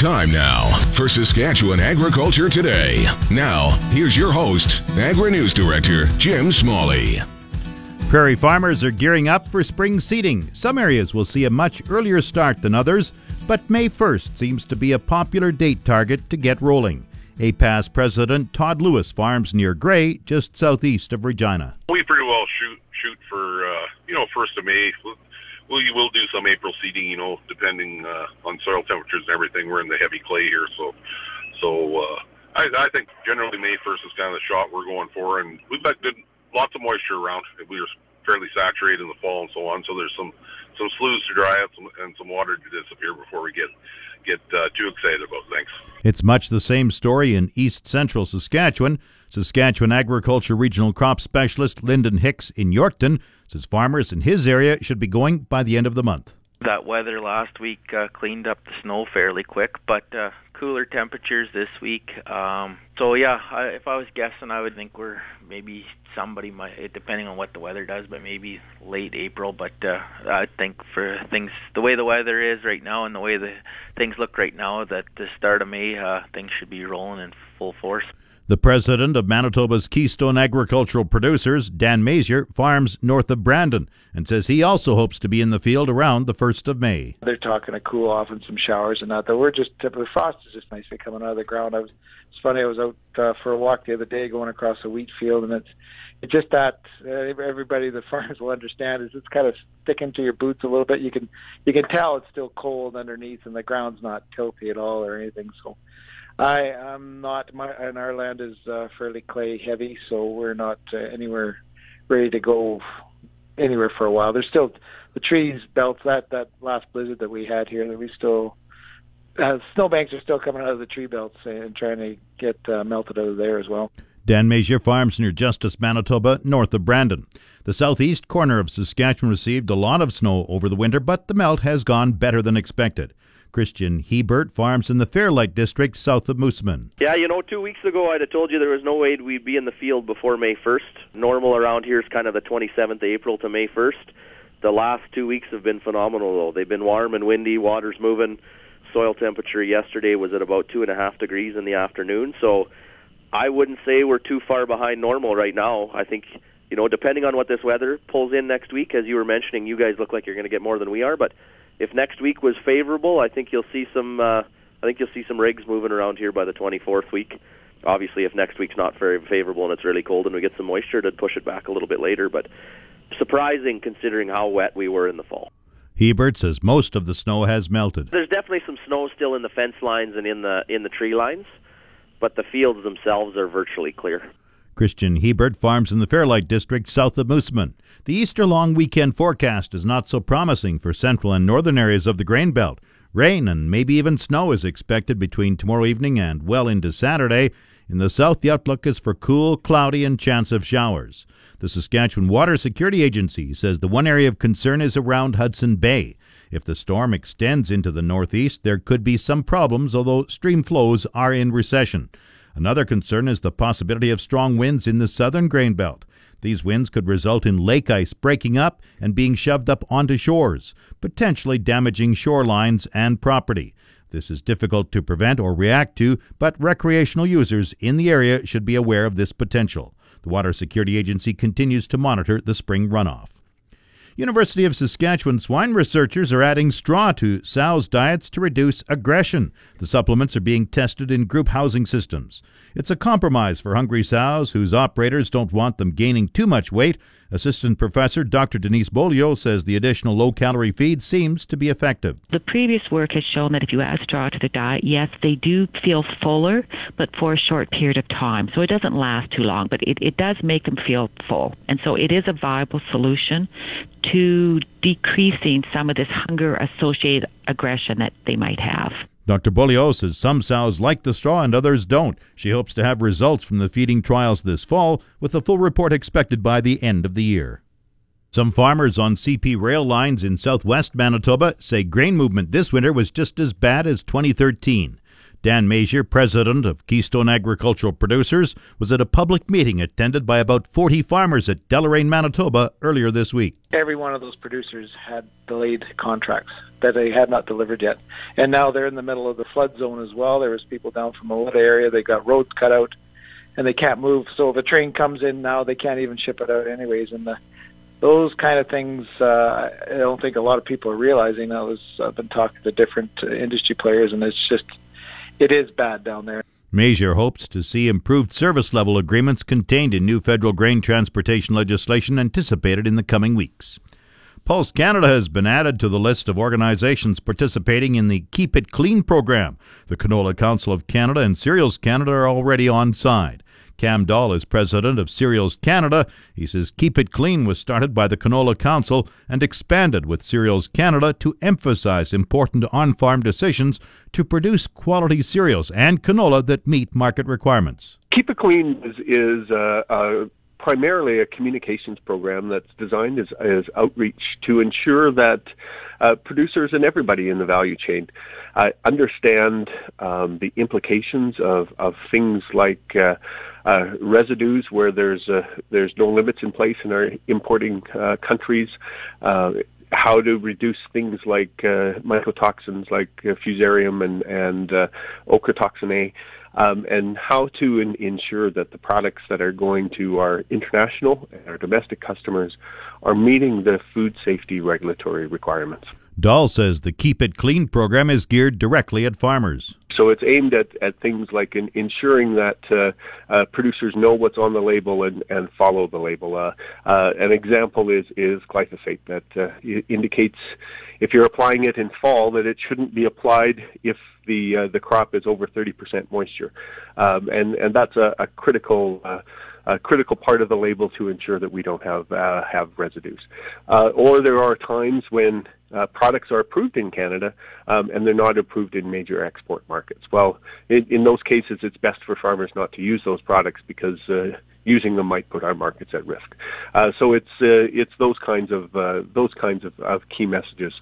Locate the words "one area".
203.88-204.28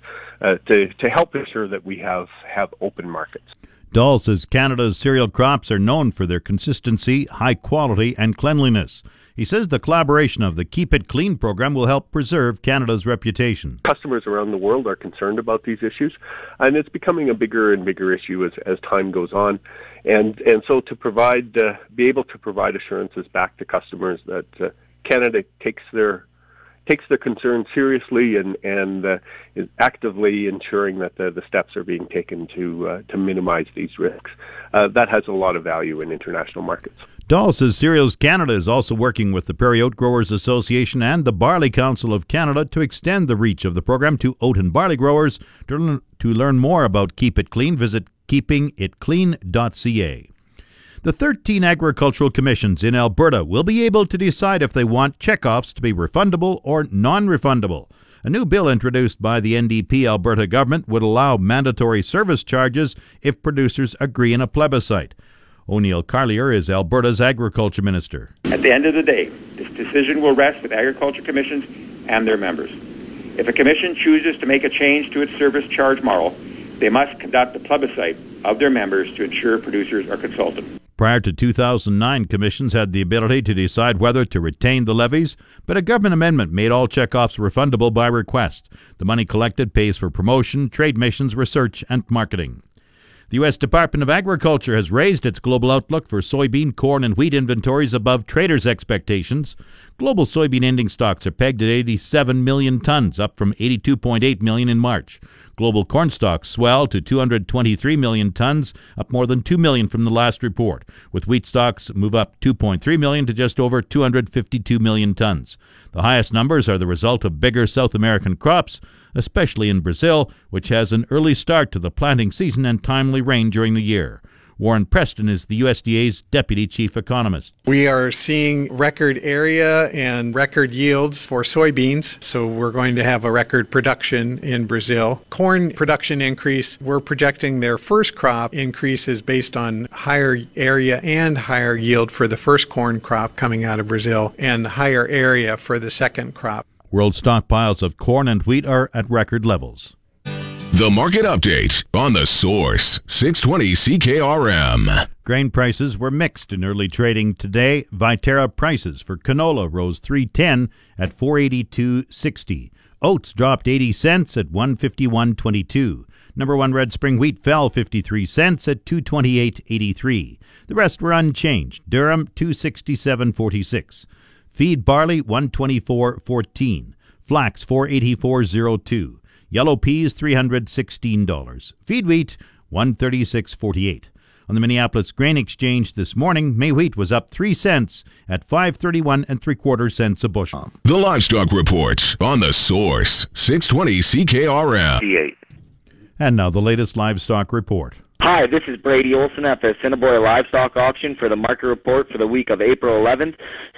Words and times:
to 0.40 0.88
to 0.88 1.10
help 1.10 1.34
ensure 1.34 1.68
that 1.68 1.84
we 1.84 1.98
have 1.98 2.28
have 2.46 2.72
open 2.80 3.08
markets. 3.08 3.50
Dahl 3.90 4.18
says 4.18 4.44
Canada's 4.44 4.98
cereal 4.98 5.28
crops 5.28 5.70
are 5.70 5.78
known 5.78 6.12
for 6.12 6.26
their 6.26 6.40
consistency, 6.40 7.24
high 7.24 7.54
quality, 7.54 8.14
and 8.18 8.36
cleanliness. 8.36 9.02
He 9.38 9.44
says 9.44 9.68
the 9.68 9.78
collaboration 9.78 10.42
of 10.42 10.56
the 10.56 10.64
Keep 10.64 10.92
It 10.92 11.06
Clean 11.06 11.38
program 11.38 11.72
will 11.72 11.86
help 11.86 12.10
preserve 12.10 12.60
Canada's 12.60 13.06
reputation. 13.06 13.78
Customers 13.84 14.24
around 14.26 14.50
the 14.50 14.56
world 14.56 14.88
are 14.88 14.96
concerned 14.96 15.38
about 15.38 15.62
these 15.62 15.78
issues, 15.80 16.12
and 16.58 16.76
it's 16.76 16.88
becoming 16.88 17.30
a 17.30 17.34
bigger 17.34 17.72
and 17.72 17.84
bigger 17.84 18.12
issue 18.12 18.44
as, 18.44 18.50
as 18.66 18.80
time 18.80 19.12
goes 19.12 19.32
on. 19.32 19.60
And 20.04 20.40
and 20.40 20.64
so 20.66 20.80
to 20.80 20.96
provide, 20.96 21.56
uh, 21.56 21.74
be 21.94 22.08
able 22.08 22.24
to 22.24 22.36
provide 22.36 22.74
assurances 22.74 23.28
back 23.28 23.56
to 23.58 23.64
customers 23.64 24.18
that 24.26 24.46
uh, 24.60 24.70
Canada 25.04 25.44
takes 25.62 25.84
their 25.92 26.26
takes 26.90 27.04
their 27.08 27.18
concerns 27.18 27.66
seriously 27.72 28.34
and 28.34 28.56
and 28.64 29.06
uh, 29.06 29.18
is 29.54 29.68
actively 29.78 30.48
ensuring 30.48 30.98
that 30.98 31.14
the, 31.14 31.30
the 31.30 31.42
steps 31.46 31.76
are 31.76 31.84
being 31.84 32.08
taken 32.08 32.48
to 32.56 32.88
uh, 32.88 33.02
to 33.02 33.16
minimize 33.16 33.66
these 33.76 34.00
risks. 34.00 34.32
Uh, 34.74 34.88
that 34.88 35.08
has 35.08 35.28
a 35.28 35.32
lot 35.32 35.54
of 35.54 35.62
value 35.62 36.00
in 36.00 36.10
international 36.10 36.64
markets. 36.64 36.98
Dahl 37.28 37.52
says 37.52 37.76
Cereals 37.76 38.16
Canada 38.16 38.54
is 38.54 38.66
also 38.66 38.94
working 38.94 39.32
with 39.32 39.44
the 39.44 39.52
Prairie 39.52 39.82
Oat 39.82 39.96
Growers 39.96 40.32
Association 40.32 41.02
and 41.02 41.26
the 41.26 41.32
Barley 41.32 41.68
Council 41.68 42.14
of 42.14 42.26
Canada 42.26 42.64
to 42.64 42.80
extend 42.80 43.28
the 43.28 43.36
reach 43.36 43.66
of 43.66 43.74
the 43.74 43.82
program 43.82 44.16
to 44.16 44.34
oat 44.40 44.56
and 44.56 44.72
barley 44.72 44.96
growers. 44.96 45.38
To 45.66 45.76
learn, 45.76 46.00
to 46.20 46.28
learn 46.28 46.58
more 46.58 46.84
about 46.84 47.16
Keep 47.16 47.38
It 47.38 47.50
Clean, 47.50 47.76
visit 47.76 48.08
keepingitclean.ca. 48.28 50.30
The 51.02 51.12
13 51.12 51.64
agricultural 51.64 52.30
commissions 52.30 52.82
in 52.82 52.94
Alberta 52.94 53.44
will 53.44 53.62
be 53.62 53.84
able 53.84 54.06
to 54.06 54.16
decide 54.16 54.62
if 54.62 54.72
they 54.72 54.84
want 54.84 55.18
checkoffs 55.18 55.74
to 55.74 55.82
be 55.82 55.92
refundable 55.92 56.62
or 56.64 56.86
non 56.90 57.26
refundable. 57.26 57.90
A 58.24 58.30
new 58.30 58.46
bill 58.46 58.70
introduced 58.70 59.20
by 59.20 59.40
the 59.40 59.52
NDP 59.52 60.08
Alberta 60.08 60.46
government 60.46 60.88
would 60.88 61.02
allow 61.02 61.36
mandatory 61.36 62.02
service 62.02 62.42
charges 62.42 62.96
if 63.20 63.42
producers 63.42 63.94
agree 64.00 64.32
in 64.32 64.40
a 64.40 64.46
plebiscite. 64.46 65.14
Oneil 65.68 66.02
Carlier 66.02 66.50
is 66.54 66.70
Alberta's 66.70 67.20
agriculture 67.20 67.82
minister. 67.82 68.34
At 68.44 68.62
the 68.62 68.72
end 68.72 68.86
of 68.86 68.94
the 68.94 69.02
day, 69.02 69.26
this 69.56 69.70
decision 69.72 70.22
will 70.22 70.34
rest 70.34 70.62
with 70.62 70.72
agriculture 70.72 71.20
commissions 71.20 71.64
and 72.08 72.26
their 72.26 72.38
members. 72.38 72.70
If 73.38 73.48
a 73.48 73.52
commission 73.52 73.94
chooses 73.94 74.40
to 74.40 74.46
make 74.46 74.64
a 74.64 74.70
change 74.70 75.12
to 75.12 75.20
its 75.20 75.32
service 75.38 75.68
charge 75.68 76.00
model, 76.00 76.34
they 76.78 76.88
must 76.88 77.20
conduct 77.20 77.54
a 77.54 77.60
plebiscite 77.60 78.16
of 78.44 78.58
their 78.58 78.70
members 78.70 79.14
to 79.16 79.24
ensure 79.24 79.58
producers 79.58 80.08
are 80.08 80.16
consulted. 80.16 80.80
Prior 80.96 81.20
to 81.20 81.32
2009, 81.32 82.24
commissions 82.24 82.72
had 82.72 82.92
the 82.92 83.02
ability 83.02 83.42
to 83.42 83.54
decide 83.54 83.98
whether 83.98 84.24
to 84.24 84.40
retain 84.40 84.84
the 84.84 84.94
levies, 84.94 85.36
but 85.66 85.76
a 85.76 85.82
government 85.82 86.14
amendment 86.14 86.50
made 86.50 86.72
all 86.72 86.88
checkoffs 86.88 87.38
refundable 87.38 87.92
by 87.92 88.06
request. 88.06 88.68
The 88.96 89.04
money 89.04 89.24
collected 89.24 89.74
pays 89.74 89.98
for 89.98 90.10
promotion, 90.10 90.70
trade 90.70 90.96
missions, 90.96 91.36
research, 91.36 91.84
and 91.88 92.04
marketing. 92.10 92.62
The 93.30 93.34
U.S. 93.34 93.58
Department 93.58 94.02
of 94.02 94.08
Agriculture 94.08 94.74
has 94.74 94.90
raised 94.90 95.26
its 95.26 95.38
global 95.38 95.70
outlook 95.70 96.08
for 96.08 96.22
soybean, 96.22 96.74
corn, 96.74 97.04
and 97.04 97.14
wheat 97.14 97.34
inventories 97.34 97.92
above 97.92 98.26
traders' 98.26 98.66
expectations. 98.66 99.54
Global 99.98 100.24
soybean 100.24 100.64
ending 100.64 100.88
stocks 100.88 101.26
are 101.26 101.30
pegged 101.30 101.60
at 101.60 101.68
87 101.68 102.42
million 102.42 102.80
tons, 102.80 103.20
up 103.20 103.36
from 103.36 103.52
82.8 103.54 104.40
million 104.40 104.70
in 104.70 104.78
March. 104.78 105.20
Global 105.56 105.84
corn 105.84 106.08
stocks 106.08 106.48
swell 106.48 106.86
to 106.86 107.02
223 107.02 107.96
million 107.96 108.32
tons, 108.32 108.72
up 108.96 109.12
more 109.12 109.26
than 109.26 109.42
2 109.42 109.58
million 109.58 109.88
from 109.88 110.06
the 110.06 110.10
last 110.10 110.42
report, 110.42 110.86
with 111.12 111.26
wheat 111.26 111.44
stocks 111.44 111.92
move 111.94 112.14
up 112.14 112.40
2.3 112.40 112.98
million 112.98 113.26
to 113.26 113.34
just 113.34 113.60
over 113.60 113.82
252 113.82 114.78
million 114.78 115.14
tons. 115.14 115.58
The 115.92 116.00
highest 116.00 116.32
numbers 116.32 116.66
are 116.66 116.78
the 116.78 116.86
result 116.86 117.26
of 117.26 117.40
bigger 117.40 117.66
South 117.66 117.94
American 117.94 118.36
crops, 118.36 118.80
especially 119.18 119.68
in 119.68 119.80
Brazil, 119.80 120.30
which 120.48 120.68
has 120.68 120.92
an 120.92 121.04
early 121.10 121.34
start 121.34 121.72
to 121.72 121.78
the 121.78 121.90
planting 121.90 122.30
season 122.30 122.64
and 122.64 122.82
timely 122.82 123.20
rain 123.20 123.50
during 123.50 123.74
the 123.74 123.82
year. 123.82 124.22
Warren 124.58 124.86
Preston 124.86 125.28
is 125.28 125.46
the 125.46 125.60
USDA's 125.60 126.22
deputy 126.32 126.66
chief 126.66 126.96
economist. 126.96 127.54
We 127.66 127.86
are 127.86 128.10
seeing 128.10 128.66
record 128.76 129.20
area 129.22 129.86
and 129.90 130.34
record 130.34 130.72
yields 130.72 131.24
for 131.24 131.44
soybeans, 131.44 132.22
so 132.22 132.46
we're 132.46 132.72
going 132.72 132.96
to 132.96 133.04
have 133.04 133.24
a 133.24 133.30
record 133.30 133.70
production 133.70 134.38
in 134.38 134.66
Brazil. 134.66 135.22
Corn 135.30 135.70
production 135.70 136.20
increase, 136.20 136.80
we're 136.80 136.98
projecting 136.98 137.60
their 137.60 137.78
first 137.78 138.16
crop 138.16 138.52
increases 138.52 139.22
based 139.22 139.56
on 139.56 139.86
higher 139.92 140.38
area 140.56 141.00
and 141.04 141.38
higher 141.38 141.76
yield 141.76 142.10
for 142.10 142.26
the 142.26 142.36
first 142.36 142.68
corn 142.68 142.98
crop 142.98 143.36
coming 143.36 143.64
out 143.64 143.78
of 143.78 143.86
Brazil 143.86 144.34
and 144.40 144.66
higher 144.66 145.06
area 145.06 145.56
for 145.56 145.78
the 145.78 145.90
second 145.90 146.34
crop. 146.34 146.66
World 146.90 147.12
stockpiles 147.12 147.82
of 147.82 147.98
corn 147.98 148.28
and 148.28 148.42
wheat 148.44 148.64
are 148.64 148.90
at 148.94 149.10
record 149.10 149.44
levels. 149.44 149.94
The 150.24 150.90
market 150.90 151.24
update 151.24 151.84
on 151.92 152.14
the 152.14 152.24
source 152.24 153.00
620 153.06 153.72
CKRM. 153.72 155.08
Grain 155.24 155.50
prices 155.50 155.98
were 155.98 156.10
mixed 156.10 156.52
in 156.52 156.64
early 156.64 156.88
trading 156.88 157.34
today. 157.34 157.84
Viterra 157.92 158.54
prices 158.54 159.02
for 159.02 159.18
canola 159.18 159.68
rose 159.70 159.98
310 159.98 160.70
at 160.96 161.16
482.60. 161.16 162.70
Oats 163.02 163.32
dropped 163.32 163.68
80 163.68 163.92
cents 163.92 164.36
at 164.36 164.48
151.22. 164.48 166.04
Number 166.34 166.56
1 166.56 166.72
red 166.72 166.92
spring 166.92 167.18
wheat 167.18 167.38
fell 167.38 167.68
53 167.68 168.24
cents 168.24 168.68
at 168.68 168.84
228.83. 168.84 170.38
The 170.68 170.74
rest 170.74 171.02
were 171.02 171.12
unchanged. 171.12 171.82
Durum 171.90 172.28
267.46. 172.30 174.06
Feed 174.58 174.84
barley 174.84 175.22
124.14. 175.22 176.94
Flax 177.22 177.64
484.02. 177.64 179.20
Yellow 179.48 179.76
peas 179.76 180.12
$316. 180.14 181.72
Feed 181.84 182.06
wheat 182.06 182.36
136.48. 182.72 184.04
On 184.48 184.56
the 184.56 184.60
Minneapolis 184.60 185.12
Grain 185.12 185.36
Exchange 185.36 185.92
this 185.92 186.16
morning, 186.16 186.58
May 186.58 186.72
wheat 186.72 186.96
was 186.96 187.12
up 187.12 187.30
3 187.30 187.54
cents 187.54 188.02
at 188.28 188.42
531 188.42 189.26
and 189.28 189.40
3 189.40 189.54
quarter 189.54 189.88
cents 189.88 190.24
a 190.24 190.28
bushel. 190.28 190.72
The 190.82 190.96
Livestock 190.96 191.52
Report 191.52 192.16
on 192.20 192.40
the 192.40 192.52
Source 192.52 193.28
620 193.34 194.00
CKRM. 194.00 195.36
And 196.18 196.34
now 196.34 196.50
the 196.50 196.60
latest 196.60 196.96
livestock 196.96 197.52
report. 197.52 197.94
Hi, 198.20 198.48
this 198.48 198.62
is 198.66 198.76
Brady 198.78 199.14
Olson 199.14 199.44
at 199.44 199.62
the 199.62 199.76
Assiniboia 199.78 200.18
Livestock 200.18 200.76
Auction 200.76 201.14
for 201.20 201.28
the 201.28 201.36
market 201.36 201.68
report 201.68 202.10
for 202.10 202.18
the 202.18 202.26
week 202.26 202.50
of 202.50 202.60
April 202.60 203.00
11th. 203.00 203.36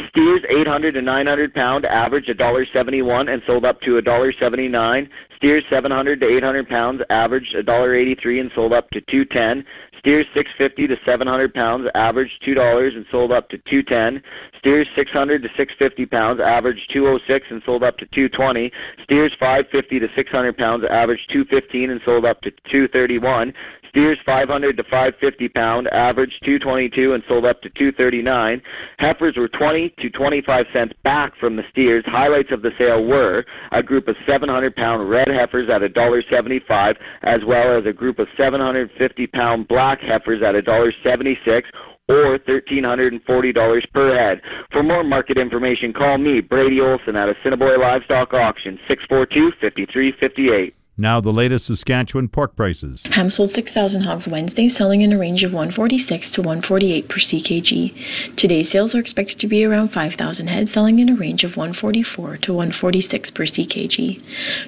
Steers 0.09 0.41
800 0.49 0.95
to 0.95 1.03
900 1.03 1.53
pound 1.53 1.85
average 1.85 2.25
$1.71 2.25 3.31
and 3.31 3.43
sold 3.47 3.67
up 3.67 3.83
to 3.83 4.01
$1.79. 4.01 5.09
Steers 5.37 5.65
700 5.69 6.21
to 6.21 6.27
800 6.27 6.69
pounds 6.71 7.03
averaged 7.11 7.55
$1.83 7.55 8.41
and 8.41 8.51
sold 8.55 8.73
up 8.73 8.89
to 8.91 9.03
210. 9.03 9.63
Steers 10.01 10.27
650 10.33 10.87
to 10.87 10.97
700 11.05 11.53
pounds 11.53 11.87
averaged 11.95 12.43
$2 12.47 12.97
and 12.97 13.05
sold 13.11 13.33
up 13.33 13.51
to 13.51 13.59
210. 13.59 14.23
Steers 14.59 14.89
600 14.97 15.43
to 15.43 15.49
650 15.49 16.07
pounds 16.07 16.41
averaged 16.41 16.91
206 16.91 17.47
and 17.51 17.63
sold 17.67 17.83
up 17.83 17.99
to 17.99 18.07
220. 18.07 18.73
Steers 19.05 19.33
550 19.39 19.99
to 20.01 20.09
600 20.17 20.57
pounds 20.57 20.85
averaged 20.91 21.29
215 21.31 21.91
and 21.91 22.01
sold 22.07 22.25
up 22.25 22.41
to 22.41 22.51
231. 22.73 23.53
Steers 23.91 24.19
500 24.25 24.77
to 24.77 24.83
550 24.85 25.49
pound, 25.49 25.89
average 25.89 26.33
222 26.45 27.15
and 27.15 27.23
sold 27.29 27.45
up 27.45 27.61
to 27.63 27.69
239. 27.71 28.63
Heifers 28.99 29.37
were 29.37 29.49
20 29.49 29.95
to 29.99 30.11
25 30.11 30.67
cents 30.73 30.95
back 31.03 31.33
from 31.39 31.57
the 31.57 31.63
steers. 31.71 32.05
Highlights 32.07 32.53
of 32.53 32.63
the 32.63 32.71
sale 32.79 33.05
were 33.05 33.45
a 33.73 33.83
group 33.83 34.07
of 34.07 34.17
700 34.27 34.77
pound 34.77 35.11
red 35.11 35.29
heifers 35.29 35.69
at 35.69 35.83
$1.75, 35.83 36.97
as 37.23 37.41
well 37.45 37.77
as 37.77 37.85
a 37.87 37.93
group 37.93 38.19
of 38.21 38.29
750 38.37 39.27
pound 39.29 39.67
black 39.67 40.01
heifers 40.01 40.43
at 40.43 40.55
$1.76 40.55 41.63
or 42.09 42.39
$1,340 42.39 43.93
per 43.93 44.17
head. 44.17 44.41
For 44.73 44.83
more 44.83 45.05
market 45.05 45.39
information, 45.39 45.93
call 45.93 46.19
me, 46.19 46.41
Brady 46.41 46.81
Olson, 46.81 47.17
at 47.17 47.29
Assiniboia 47.29 47.79
Livestock 47.79 48.35
Auction, 48.35 48.79
642-5358. 48.89 50.73
Now 51.01 51.19
the 51.19 51.33
latest 51.33 51.65
Saskatchewan 51.65 52.29
pork 52.29 52.55
prices. 52.55 53.03
Ham 53.13 53.31
sold 53.31 53.49
6,000 53.49 54.03
hogs 54.03 54.29
Wednesday, 54.29 54.69
selling 54.69 55.01
in 55.01 55.15
a 55.15 55.19
range 55.19 55.43
of 55.43 55.55
146 55.55 56.31
to 56.33 56.43
148 56.43 57.09
per 57.09 57.17
ckg. 57.17 58.37
Today's 58.37 58.71
sales 58.71 58.95
are 58.95 58.99
expected 58.99 59.39
to 59.39 59.47
be 59.47 59.65
around 59.65 59.89
5,000 59.89 60.49
head, 60.49 60.69
selling 60.69 60.99
in 60.99 61.09
a 61.09 61.15
range 61.15 61.43
of 61.43 61.57
144 61.57 62.37
to 62.37 62.53
146 62.53 63.31
per 63.31 63.45
ckg. 63.45 64.21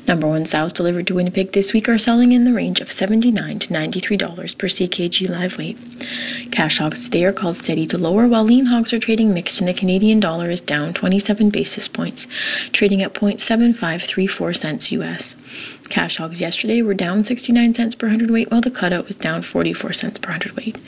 Number 0.09 0.27
one 0.27 0.47
sows 0.47 0.73
delivered 0.73 1.07
to 1.09 1.17
Winnipeg 1.17 1.53
this 1.53 1.75
week 1.75 1.87
are 1.87 1.99
selling 1.99 2.33
in 2.33 2.45
the 2.45 2.55
range 2.55 2.81
of 2.81 2.91
79 2.91 3.59
to 3.59 3.73
93 3.75 4.17
dollars 4.17 4.55
per 4.55 4.69
ckg 4.69 5.29
live 5.29 5.59
weight. 5.59 5.77
Cash 6.51 6.79
hogs 6.79 7.05
today 7.05 7.27
are 7.27 7.35
called 7.35 7.59
steady 7.59 7.87
to 7.87 7.99
lower, 7.99 8.27
while 8.27 8.45
lean 8.45 8.67
hogs 8.67 8.95
are 8.95 8.99
trading 8.99 9.35
mixed, 9.35 9.61
and 9.61 9.69
the 9.69 9.75
Canadian 9.75 10.19
dollar 10.19 10.49
is 10.49 10.63
down 10.63 10.95
27 10.95 11.51
basis 11.51 11.89
points, 11.89 12.27
trading 12.73 13.03
at 13.03 13.13
0.7534 13.13 14.57
cents 14.57 14.93
US. 14.93 15.37
Cash 15.93 16.17
hogs 16.17 16.41
yesterday 16.41 16.81
were 16.81 16.95
down 16.95 17.23
69 17.23 17.75
cents 17.75 17.95
per 17.95 18.09
hundredweight, 18.09 18.51
while 18.51 18.63
the 18.63 18.71
cutout 18.71 19.07
was 19.07 19.15
down 19.15 19.43
44 19.43 19.93
cents 19.93 20.19
per 20.19 20.31
hundredweight. 20.31 20.79